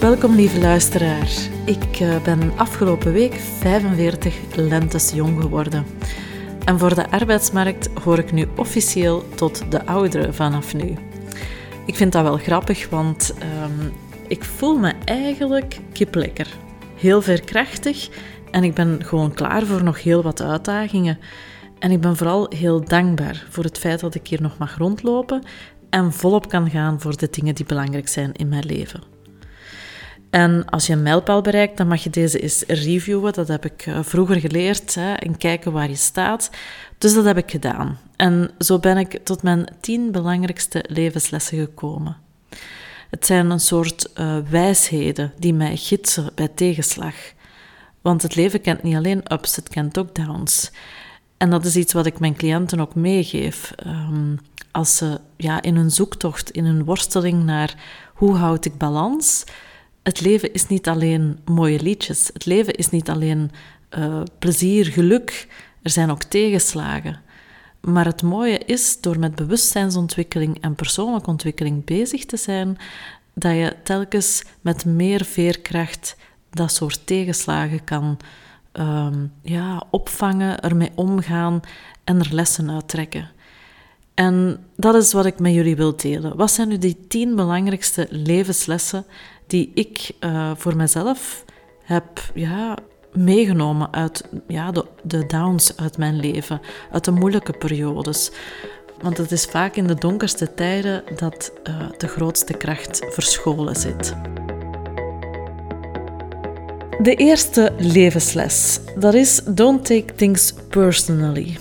[0.00, 1.30] Welkom lieve luisteraar.
[1.64, 5.84] Ik eh, ben afgelopen week 45 lentes jong geworden.
[6.64, 10.94] En voor de arbeidsmarkt hoor ik nu officieel tot de ouderen vanaf nu.
[11.86, 13.90] Ik vind dat wel grappig, want ehm,
[14.28, 16.48] ik voel me eigenlijk kiplekker.
[16.96, 18.08] Heel veerkrachtig
[18.50, 21.18] en ik ben gewoon klaar voor nog heel wat uitdagingen.
[21.78, 25.42] En ik ben vooral heel dankbaar voor het feit dat ik hier nog mag rondlopen
[25.90, 29.18] en volop kan gaan voor de dingen die belangrijk zijn in mijn leven.
[30.30, 33.32] En als je een mijlpaal bereikt, dan mag je deze eens reviewen.
[33.32, 34.94] Dat heb ik eh, vroeger geleerd.
[34.94, 36.50] Hè, en kijken waar je staat.
[36.98, 37.98] Dus dat heb ik gedaan.
[38.16, 42.16] En zo ben ik tot mijn tien belangrijkste levenslessen gekomen.
[43.10, 47.14] Het zijn een soort uh, wijsheden die mij gidsen bij tegenslag.
[48.00, 50.70] Want het leven kent niet alleen ups, het kent ook downs.
[51.36, 53.72] En dat is iets wat ik mijn cliënten ook meegeef.
[53.86, 54.38] Um,
[54.70, 57.74] als ze ja, in hun zoektocht, in hun worsteling naar
[58.14, 59.44] hoe houd ik balans,
[60.02, 62.30] het leven is niet alleen mooie liedjes.
[62.32, 63.50] Het leven is niet alleen
[63.98, 65.48] uh, plezier, geluk.
[65.82, 67.20] Er zijn ook tegenslagen.
[67.80, 72.76] Maar het mooie is, door met bewustzijnsontwikkeling en persoonlijke ontwikkeling bezig te zijn,
[73.34, 76.16] dat je telkens met meer veerkracht
[76.50, 78.18] dat soort tegenslagen kan
[78.72, 81.60] um, ja, opvangen, ermee omgaan
[82.04, 83.30] en er lessen uittrekken.
[84.14, 86.36] En dat is wat ik met jullie wil delen.
[86.36, 89.04] Wat zijn nu die tien belangrijkste levenslessen
[89.50, 91.44] die ik uh, voor mezelf
[91.82, 92.76] heb ja,
[93.12, 96.60] meegenomen uit ja, de, de downs uit mijn leven,
[96.92, 98.30] uit de moeilijke periodes.
[99.02, 104.14] Want het is vaak in de donkerste tijden dat uh, de grootste kracht verscholen zit.
[107.02, 111.58] De eerste levensles, dat is don't take things personally.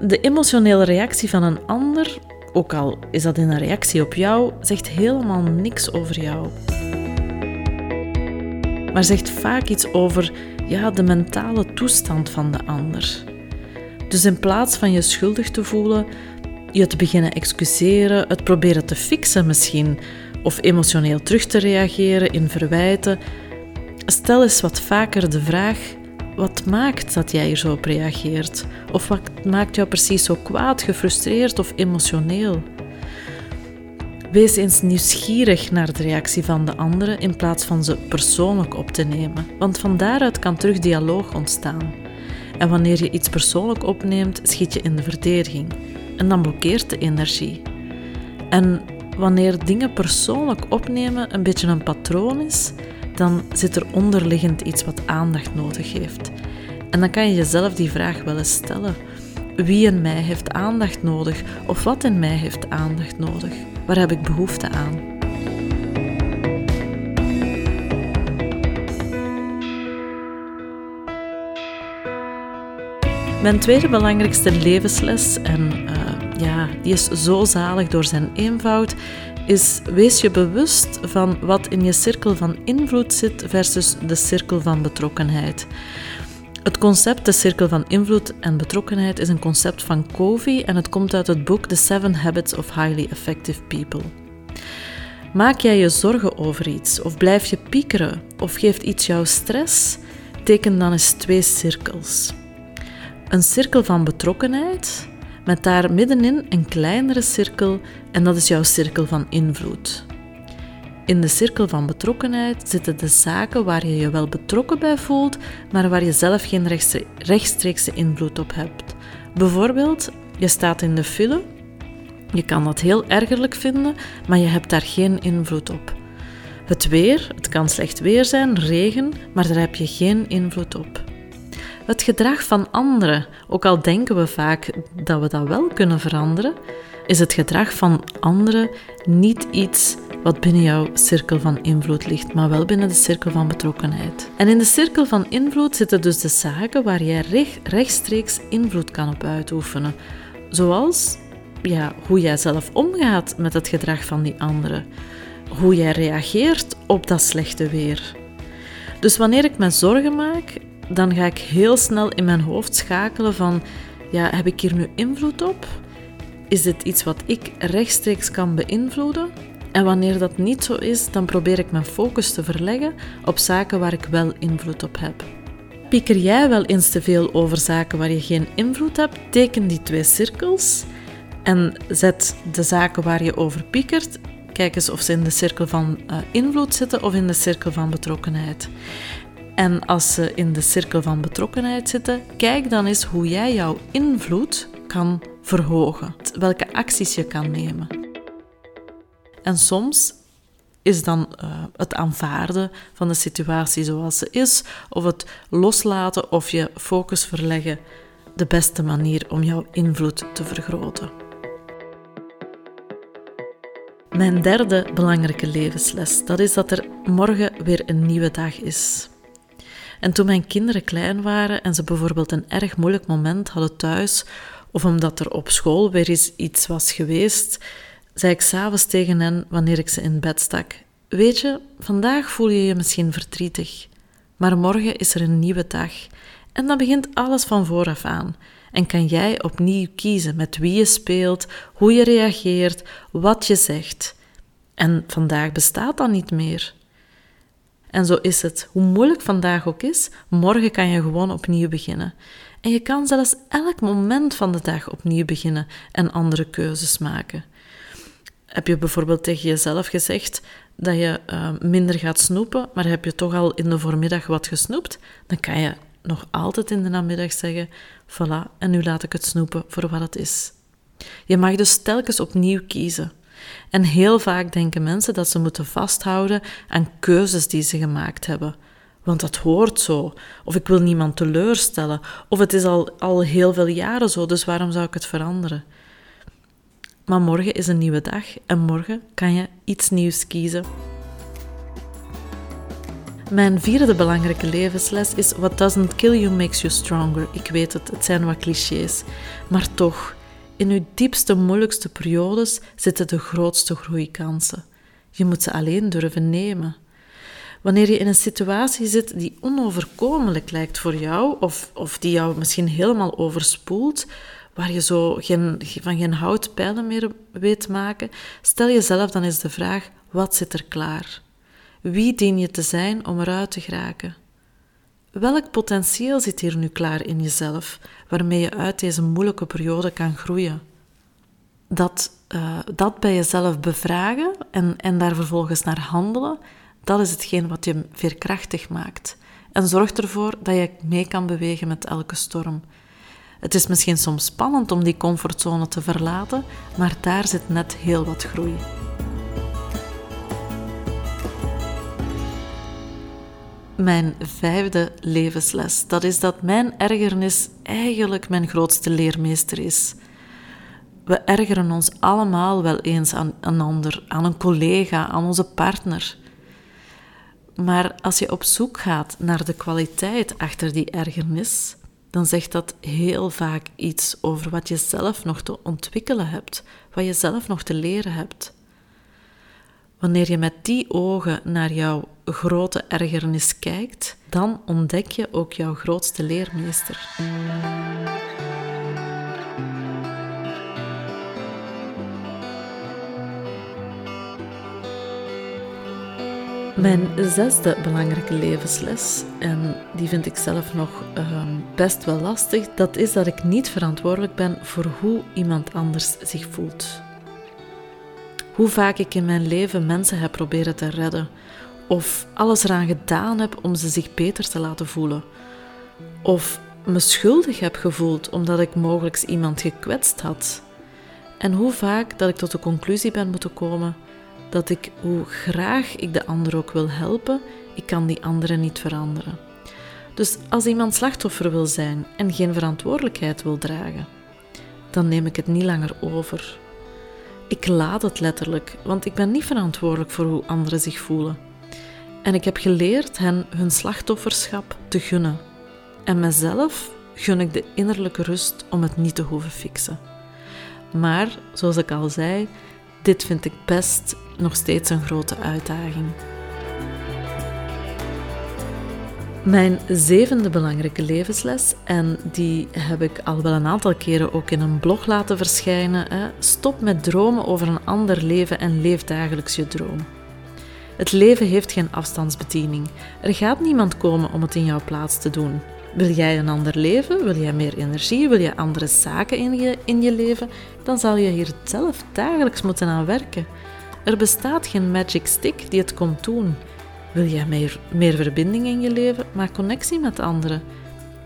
[0.00, 2.18] De emotionele reactie van een ander,
[2.52, 6.48] ook al is dat in een reactie op jou, zegt helemaal niks over jou
[8.92, 10.32] maar zegt vaak iets over
[10.66, 13.24] ja, de mentale toestand van de ander.
[14.08, 16.06] Dus in plaats van je schuldig te voelen,
[16.72, 19.98] je te beginnen excuseren, het proberen te fixen misschien,
[20.42, 23.18] of emotioneel terug te reageren in verwijten,
[24.06, 25.78] stel eens wat vaker de vraag:
[26.36, 28.64] wat maakt dat jij hier zo op reageert?
[28.92, 32.62] Of wat maakt jou precies zo kwaad, gefrustreerd of emotioneel?
[34.32, 38.90] Wees eens nieuwsgierig naar de reactie van de anderen in plaats van ze persoonlijk op
[38.90, 41.94] te nemen, want van daaruit kan terug dialoog ontstaan.
[42.58, 45.68] En wanneer je iets persoonlijk opneemt, schiet je in de verdediging
[46.16, 47.62] en dan blokkeert de energie.
[48.50, 48.80] En
[49.16, 52.72] wanneer dingen persoonlijk opnemen een beetje een patroon is,
[53.14, 56.30] dan zit er onderliggend iets wat aandacht nodig heeft.
[56.90, 58.94] En dan kan je jezelf die vraag wel eens stellen.
[59.56, 63.52] Wie in mij heeft aandacht nodig of wat in mij heeft aandacht nodig?
[63.86, 65.10] Waar heb ik behoefte aan?
[73.42, 75.90] Mijn tweede belangrijkste levensles, en uh,
[76.40, 78.94] ja, die is zo zalig door zijn eenvoud,
[79.46, 84.60] is wees je bewust van wat in je cirkel van invloed zit versus de cirkel
[84.60, 85.66] van betrokkenheid.
[86.62, 90.88] Het concept de cirkel van invloed en betrokkenheid is een concept van Covey en het
[90.88, 94.00] komt uit het boek The Seven Habits of Highly Effective People.
[95.32, 99.98] Maak jij je zorgen over iets of blijf je piekeren of geeft iets jou stress?
[100.44, 102.32] Teken dan eens twee cirkels.
[103.28, 105.08] Een cirkel van betrokkenheid
[105.44, 107.80] met daar middenin een kleinere cirkel
[108.12, 110.04] en dat is jouw cirkel van invloed.
[111.06, 115.36] In de cirkel van betrokkenheid zitten de zaken waar je je wel betrokken bij voelt,
[115.72, 116.68] maar waar je zelf geen
[117.18, 118.94] rechtstreekse invloed op hebt.
[119.34, 121.42] Bijvoorbeeld, je staat in de file.
[122.32, 123.94] Je kan dat heel ergerlijk vinden,
[124.28, 125.94] maar je hebt daar geen invloed op.
[126.64, 131.04] Het weer, het kan slecht weer zijn, regen, maar daar heb je geen invloed op.
[131.86, 134.70] Het gedrag van anderen, ook al denken we vaak
[135.04, 136.54] dat we dat wel kunnen veranderen,
[137.06, 138.70] is het gedrag van anderen
[139.04, 143.48] niet iets wat binnen jouw cirkel van invloed ligt, maar wel binnen de cirkel van
[143.48, 144.30] betrokkenheid.
[144.36, 147.24] En in de cirkel van invloed zitten dus de zaken waar jij
[147.62, 149.94] rechtstreeks invloed kan op uitoefenen,
[150.48, 151.16] zoals
[151.62, 154.86] ja, hoe jij zelf omgaat met het gedrag van die anderen,
[155.58, 158.16] hoe jij reageert op dat slechte weer.
[159.00, 160.58] Dus wanneer ik me zorgen maak,
[160.88, 163.62] dan ga ik heel snel in mijn hoofd schakelen van,
[164.10, 165.66] ja, heb ik hier nu invloed op?
[166.48, 169.30] Is dit iets wat ik rechtstreeks kan beïnvloeden?
[169.72, 173.80] En wanneer dat niet zo is, dan probeer ik mijn focus te verleggen op zaken
[173.80, 175.24] waar ik wel invloed op heb.
[175.88, 179.18] Pieker jij wel eens te veel over zaken waar je geen invloed hebt?
[179.30, 180.84] Teken die twee cirkels
[181.42, 184.18] en zet de zaken waar je over piekert.
[184.52, 187.72] Kijk eens of ze in de cirkel van uh, invloed zitten of in de cirkel
[187.72, 188.68] van betrokkenheid.
[189.54, 193.78] En als ze in de cirkel van betrokkenheid zitten, kijk dan eens hoe jij jouw
[193.90, 196.14] invloed kan verhogen.
[196.38, 198.01] Welke acties je kan nemen.
[199.42, 200.14] En soms
[200.82, 206.50] is dan uh, het aanvaarden van de situatie zoals ze is, of het loslaten of
[206.50, 207.78] je focus verleggen,
[208.36, 211.10] de beste manier om jouw invloed te vergroten.
[214.10, 219.08] Mijn derde belangrijke levensles, dat is dat er morgen weer een nieuwe dag is.
[220.00, 224.24] En toen mijn kinderen klein waren en ze bijvoorbeeld een erg moeilijk moment hadden thuis,
[224.70, 227.58] of omdat er op school weer eens iets was geweest,
[228.14, 230.74] zei ik s'avonds tegen hen wanneer ik ze in bed stak:
[231.08, 233.88] Weet je, vandaag voel je je misschien verdrietig,
[234.36, 235.92] maar morgen is er een nieuwe dag
[236.52, 238.36] en dan begint alles van vooraf aan.
[238.72, 244.14] En kan jij opnieuw kiezen met wie je speelt, hoe je reageert, wat je zegt.
[244.74, 246.74] En vandaag bestaat dat niet meer.
[247.90, 248.68] En zo is het.
[248.72, 252.14] Hoe moeilijk vandaag ook is, morgen kan je gewoon opnieuw beginnen.
[252.60, 257.44] En je kan zelfs elk moment van de dag opnieuw beginnen en andere keuzes maken.
[258.52, 260.42] Heb je bijvoorbeeld tegen jezelf gezegd
[260.76, 264.46] dat je uh, minder gaat snoepen, maar heb je toch al in de voormiddag wat
[264.46, 267.68] gesnoept, dan kan je nog altijd in de namiddag zeggen:
[268.06, 270.52] voilà, en nu laat ik het snoepen voor wat het is.
[271.24, 273.12] Je mag dus telkens opnieuw kiezen.
[273.70, 278.54] En heel vaak denken mensen dat ze moeten vasthouden aan keuzes die ze gemaakt hebben.
[279.02, 280.14] Want dat hoort zo.
[280.44, 282.00] Of ik wil niemand teleurstellen.
[282.28, 285.64] Of het is al, al heel veel jaren zo, dus waarom zou ik het veranderen?
[287.04, 290.64] Maar morgen is een nieuwe dag en morgen kan je iets nieuws kiezen.
[293.30, 297.28] Mijn vierde belangrijke levensles is: What doesn't kill you makes you stronger.
[297.32, 299.02] Ik weet het, het zijn wat clichés.
[299.48, 300.14] Maar toch,
[300.56, 304.64] in uw diepste, moeilijkste periodes zitten de grootste groeikansen.
[305.10, 306.76] Je moet ze alleen durven nemen.
[307.60, 312.38] Wanneer je in een situatie zit die onoverkomelijk lijkt voor jou, of, of die jou
[312.38, 314.06] misschien helemaal overspoelt,
[314.54, 318.10] waar je zo geen, van geen hout pijlen meer weet maken,
[318.42, 321.22] stel jezelf dan eens de vraag: wat zit er klaar?
[321.80, 324.16] Wie dien je te zijn om eruit te geraken?
[325.10, 327.78] Welk potentieel zit hier nu klaar in jezelf,
[328.08, 330.62] waarmee je uit deze moeilijke periode kan groeien?
[331.68, 336.38] Dat, uh, dat bij jezelf bevragen en, en daar vervolgens naar handelen,
[336.84, 339.16] dat is hetgeen wat je veerkrachtig maakt.
[339.52, 342.62] En zorgt ervoor dat je mee kan bewegen met elke storm.
[343.42, 346.44] Het is misschien soms spannend om die comfortzone te verlaten,
[346.76, 348.54] maar daar zit net heel wat groei.
[353.82, 355.86] mijn vijfde levensles.
[355.86, 359.94] Dat is dat mijn ergernis eigenlijk mijn grootste leermeester is.
[361.04, 366.16] We ergeren ons allemaal wel eens aan een ander, aan een collega, aan onze partner.
[367.54, 371.76] Maar als je op zoek gaat naar de kwaliteit achter die ergernis,
[372.12, 376.62] dan zegt dat heel vaak iets over wat je zelf nog te ontwikkelen hebt,
[376.94, 378.52] wat je zelf nog te leren hebt.
[379.98, 385.74] Wanneer je met die ogen naar jouw grote ergernis kijkt, dan ontdek je ook jouw
[385.74, 387.08] grootste leermeester.
[396.76, 402.96] Mijn zesde belangrijke levensles, en die vind ik zelf nog ehm, best wel lastig, dat
[402.96, 407.00] is dat ik niet verantwoordelijk ben voor hoe iemand anders zich voelt.
[408.54, 411.28] Hoe vaak ik in mijn leven mensen heb proberen te redden,
[411.88, 415.22] of alles eraan gedaan heb om ze zich beter te laten voelen,
[416.22, 420.62] of me schuldig heb gevoeld omdat ik mogelijk iemand gekwetst had.
[421.38, 423.96] En hoe vaak dat ik tot de conclusie ben moeten komen:
[424.52, 427.40] dat ik, hoe graag ik de ander ook wil helpen,
[427.74, 429.38] ik kan die anderen niet veranderen.
[430.14, 434.06] Dus als iemand slachtoffer wil zijn en geen verantwoordelijkheid wil dragen,
[434.90, 436.58] dan neem ik het niet langer over.
[437.48, 441.38] Ik laat het letterlijk, want ik ben niet verantwoordelijk voor hoe anderen zich voelen.
[442.22, 445.38] En ik heb geleerd hen hun slachtofferschap te gunnen.
[446.04, 449.98] En mezelf gun ik de innerlijke rust om het niet te hoeven fixen.
[450.92, 452.48] Maar, zoals ik al zei,
[453.02, 456.06] dit vind ik best nog steeds een grote uitdaging.
[459.42, 464.60] Mijn zevende belangrijke levensles, en die heb ik al wel een aantal keren ook in
[464.60, 466.30] een blog laten verschijnen: hè.
[466.38, 470.06] stop met dromen over een ander leven en leef dagelijks je droom.
[470.96, 472.88] Het leven heeft geen afstandsbediening.
[473.20, 475.60] Er gaat niemand komen om het in jouw plaats te doen.
[475.94, 477.24] Wil jij een ander leven?
[477.24, 478.28] Wil jij meer energie?
[478.28, 480.50] Wil je andere zaken in je, in je leven?
[480.82, 483.46] Dan zal je hier zelf dagelijks moeten aan werken.
[484.04, 486.54] Er bestaat geen magic stick die het komt doen.
[487.12, 489.24] Wil jij meer, meer verbinding in je leven?
[489.32, 490.62] Maak connectie met anderen.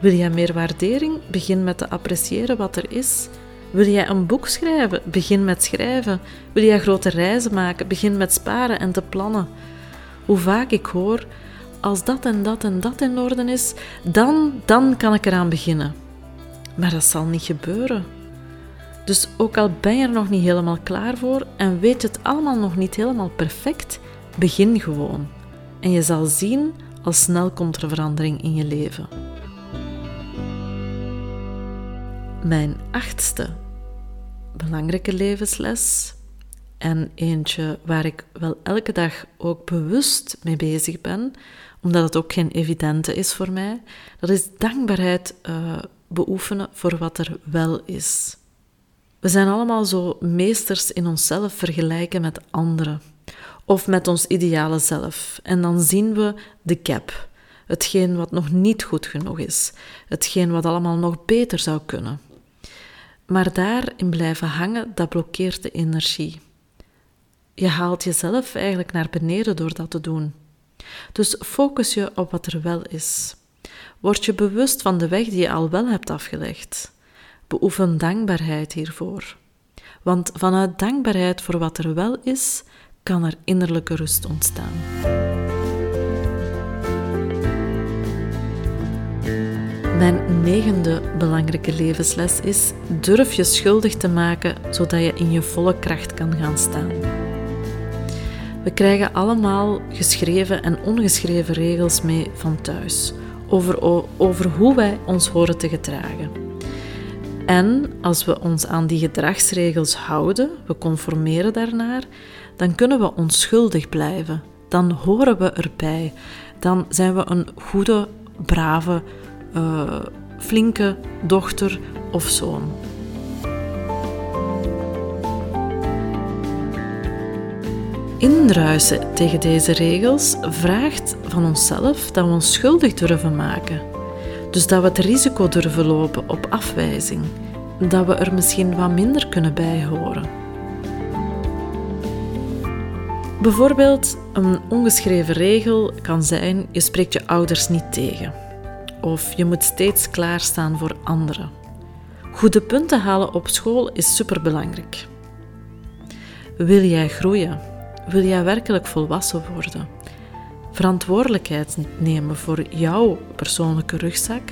[0.00, 1.20] Wil jij meer waardering?
[1.30, 3.28] Begin met te appreciëren wat er is.
[3.70, 5.00] Wil jij een boek schrijven?
[5.04, 6.20] Begin met schrijven.
[6.52, 7.88] Wil jij grote reizen maken?
[7.88, 9.49] Begin met sparen en te plannen.
[10.25, 11.25] Hoe vaak ik hoor,
[11.80, 15.95] als dat en dat en dat in orde is, dan, dan kan ik eraan beginnen.
[16.75, 18.04] Maar dat zal niet gebeuren.
[19.04, 22.59] Dus ook al ben je er nog niet helemaal klaar voor en weet het allemaal
[22.59, 24.00] nog niet helemaal perfect,
[24.38, 25.26] begin gewoon.
[25.80, 29.09] En je zal zien, al snel komt er verandering in je leven.
[32.42, 33.49] Mijn achtste
[34.56, 36.14] belangrijke levensles
[36.78, 41.33] en eentje waar ik wel elke dag ook bewust mee bezig ben,
[41.80, 43.83] omdat het ook geen evidente is voor mij,
[44.21, 48.37] dat is dankbaarheid uh, beoefenen voor wat er wel is.
[49.21, 53.00] We zijn allemaal zo meesters in onszelf vergelijken met anderen
[53.64, 55.40] of met ons ideale zelf.
[55.42, 57.28] En dan zien we de gap,
[57.66, 59.73] hetgeen wat nog niet goed genoeg is,
[60.09, 62.21] hetgeen wat allemaal nog beter zou kunnen.
[63.26, 66.40] Maar daarin blijven hangen, dat blokkeert de energie.
[67.58, 70.34] Je haalt jezelf eigenlijk naar beneden door dat te doen.
[71.12, 73.36] Dus focus je op wat er wel is.
[74.00, 76.92] Word je bewust van de weg die je al wel hebt afgelegd.
[77.46, 79.36] Beoefen dankbaarheid hiervoor.
[80.02, 82.62] Want vanuit dankbaarheid voor wat er wel is,
[83.02, 84.72] kan er innerlijke rust ontstaan.
[89.98, 95.78] Mijn negende belangrijke levensles is: durf je schuldig te maken zodat je in je volle
[95.78, 97.25] kracht kan gaan staan.
[98.66, 103.12] We krijgen allemaal geschreven en ongeschreven regels mee van thuis
[103.49, 103.82] over,
[104.16, 106.30] over hoe wij ons horen te gedragen.
[107.44, 112.02] En als we ons aan die gedragsregels houden, we conformeren daarnaar,
[112.56, 114.42] dan kunnen we onschuldig blijven.
[114.68, 116.12] Dan horen we erbij.
[116.58, 118.08] Dan zijn we een goede,
[118.46, 119.02] brave,
[119.56, 120.00] uh,
[120.38, 121.78] flinke dochter
[122.12, 122.73] of zoon.
[128.26, 133.80] Indruisen tegen deze regels vraagt van onszelf dat we ons schuldig durven maken.
[134.50, 137.21] Dus dat we het risico durven lopen op afwijzing.
[137.88, 140.25] Dat we er misschien wat minder kunnen bij horen.
[143.42, 148.33] Bijvoorbeeld, een ongeschreven regel kan zijn: je spreekt je ouders niet tegen.
[149.00, 151.50] Of je moet steeds klaarstaan voor anderen.
[152.33, 155.06] Goede punten halen op school is superbelangrijk.
[156.56, 157.75] Wil jij groeien?
[158.06, 159.88] Wil jij werkelijk volwassen worden?
[160.72, 164.42] Verantwoordelijkheid nemen voor jouw persoonlijke rugzak?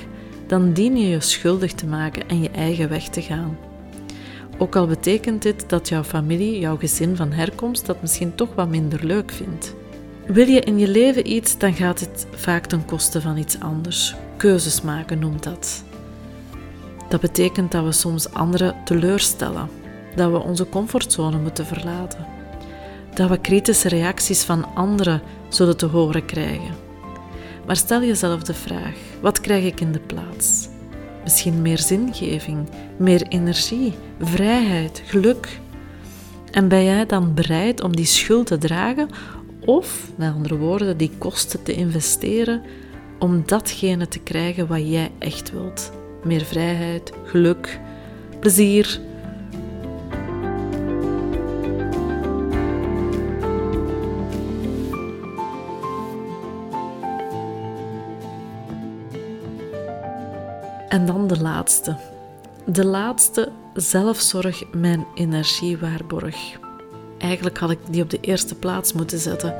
[0.47, 3.57] Dan dien je je schuldig te maken en je eigen weg te gaan.
[4.57, 8.69] Ook al betekent dit dat jouw familie, jouw gezin van herkomst dat misschien toch wat
[8.69, 9.75] minder leuk vindt.
[10.25, 14.15] Wil je in je leven iets, dan gaat het vaak ten koste van iets anders.
[14.37, 15.83] Keuzes maken noemt dat.
[17.09, 19.69] Dat betekent dat we soms anderen teleurstellen,
[20.15, 22.34] dat we onze comfortzone moeten verlaten,
[23.15, 26.75] dat we kritische reacties van anderen zullen te horen krijgen.
[27.65, 30.67] Maar stel jezelf de vraag: wat krijg ik in de plaats?
[31.23, 35.59] Misschien meer zingeving, meer energie, vrijheid, geluk.
[36.51, 39.09] En ben jij dan bereid om die schuld te dragen
[39.65, 42.61] of, met andere woorden, die kosten te investeren
[43.19, 45.91] om datgene te krijgen wat jij echt wilt?
[46.23, 47.79] Meer vrijheid, geluk,
[48.39, 48.99] plezier,
[61.45, 61.97] laatste.
[62.65, 66.35] De laatste, zelfzorg, mijn energiewaarborg.
[67.17, 69.55] Eigenlijk had ik die op de eerste plaats moeten zetten.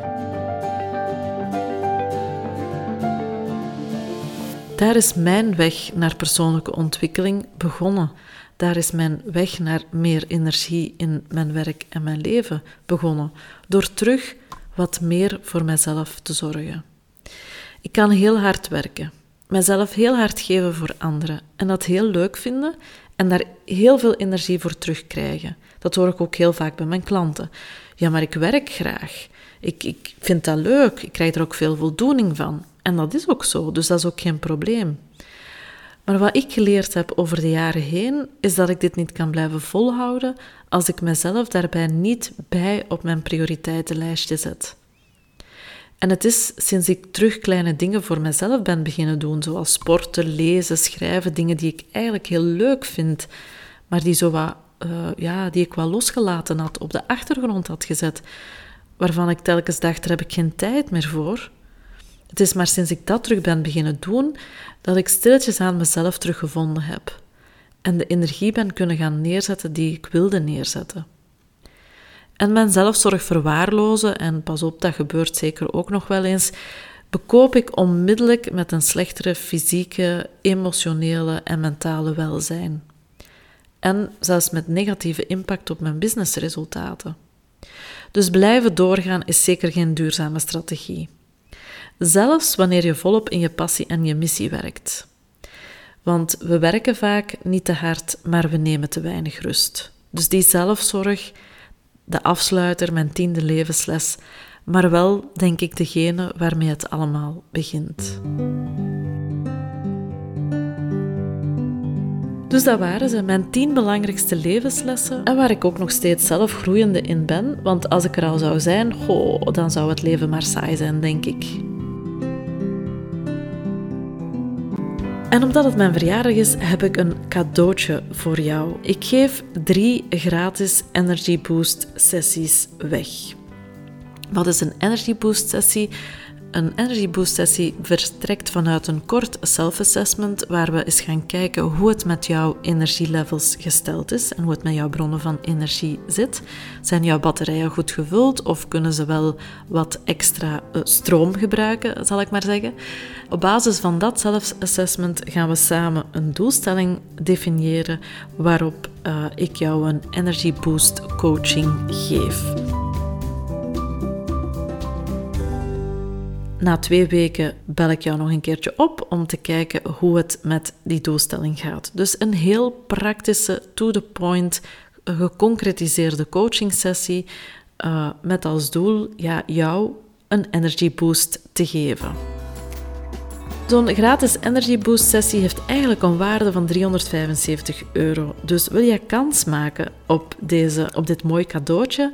[4.76, 8.12] Daar is mijn weg naar persoonlijke ontwikkeling begonnen.
[8.56, 13.32] Daar is mijn weg naar meer energie in mijn werk en mijn leven begonnen.
[13.68, 14.36] Door terug
[14.76, 16.84] wat meer voor mezelf te zorgen.
[17.82, 19.12] Ik kan heel hard werken,
[19.48, 22.76] mezelf heel hard geven voor anderen en dat heel leuk vinden
[23.16, 25.58] en daar heel veel energie voor terugkrijgen.
[25.80, 27.52] Dat hoor ik ook heel vaak bij mijn klanten.
[27.96, 29.28] Ja, maar ik werk graag.
[29.60, 31.02] Ik, ik vind dat leuk.
[31.02, 32.66] Ik krijg er ook veel voldoening van.
[32.82, 35.00] En dat is ook zo, dus dat is ook geen probleem.
[36.06, 39.32] Maar wat ik geleerd heb over de jaren heen, is dat ik dit niet kan
[39.32, 40.36] blijven volhouden
[40.70, 44.76] als ik mezelf daarbij niet bij op mijn prioriteitenlijstje zet.
[45.98, 50.36] En het is sinds ik terug kleine dingen voor mezelf ben beginnen doen, zoals sporten,
[50.36, 53.28] lezen, schrijven, dingen die ik eigenlijk heel leuk vind,
[53.88, 57.86] maar die, zo wat, uh, ja, die ik wel losgelaten had, op de achtergrond had
[57.86, 58.22] gezet,
[58.98, 61.50] waarvan ik telkens dacht, daar heb ik geen tijd meer voor.
[62.28, 64.36] Het is maar sinds ik dat terug ben beginnen doen,
[64.82, 67.24] dat ik stilletjes aan mezelf teruggevonden heb
[67.86, 71.06] en de energie ben kunnen gaan neerzetten die ik wilde neerzetten.
[72.36, 76.52] En mijn zelfzorg verwaarlozen, en pas op, dat gebeurt zeker ook nog wel eens,
[77.10, 82.84] bekoop ik onmiddellijk met een slechtere fysieke, emotionele en mentale welzijn.
[83.80, 87.16] En zelfs met negatieve impact op mijn businessresultaten.
[88.12, 91.10] Dus blijven doorgaan is zeker geen duurzame strategie.
[91.98, 95.08] Zelfs wanneer je volop in je passie en je missie werkt.
[96.04, 99.92] Want we werken vaak niet te hard, maar we nemen te weinig rust.
[100.10, 101.32] Dus die zelfzorg,
[102.06, 104.18] de afsluiter, mijn tiende levensles,
[104.64, 108.22] maar wel, denk ik, degene waarmee het allemaal begint.
[112.48, 116.52] Dus dat waren ze, mijn tien belangrijkste levenslessen en waar ik ook nog steeds zelf
[116.52, 120.30] groeiende in ben, want als ik er al zou zijn, goh, dan zou het leven
[120.30, 121.46] maar saai zijn, denk ik.
[125.36, 128.76] En omdat het mijn verjaardag is, heb ik een cadeautje voor jou.
[128.82, 133.08] Ik geef drie gratis Energy Boost sessies weg.
[134.30, 135.90] Wat is een Energy Boost sessie?
[136.56, 141.90] Een Energy Boost sessie verstrekt vanuit een kort self-assessment waar we eens gaan kijken hoe
[141.90, 146.42] het met jouw energielevels gesteld is en hoe het met jouw bronnen van energie zit.
[146.82, 149.36] Zijn jouw batterijen goed gevuld of kunnen ze wel
[149.68, 152.74] wat extra eh, stroom gebruiken, zal ik maar zeggen?
[153.30, 158.00] Op basis van dat self-assessment gaan we samen een doelstelling definiëren
[158.36, 162.44] waarop uh, ik jou een Energy Boost coaching geef.
[166.60, 170.40] Na twee weken bel ik jou nog een keertje op om te kijken hoe het
[170.42, 171.92] met die doelstelling gaat.
[171.94, 174.62] Dus een heel praktische, to the point,
[175.04, 177.26] geconcretiseerde coaching sessie
[177.86, 179.92] uh, met als doel ja, jou
[180.28, 182.12] een energy boost te geven.
[183.68, 188.36] Zo'n gratis Energy Boost sessie heeft eigenlijk een waarde van 375 euro.
[188.42, 192.14] Dus wil je kans maken op, deze, op dit mooie cadeautje?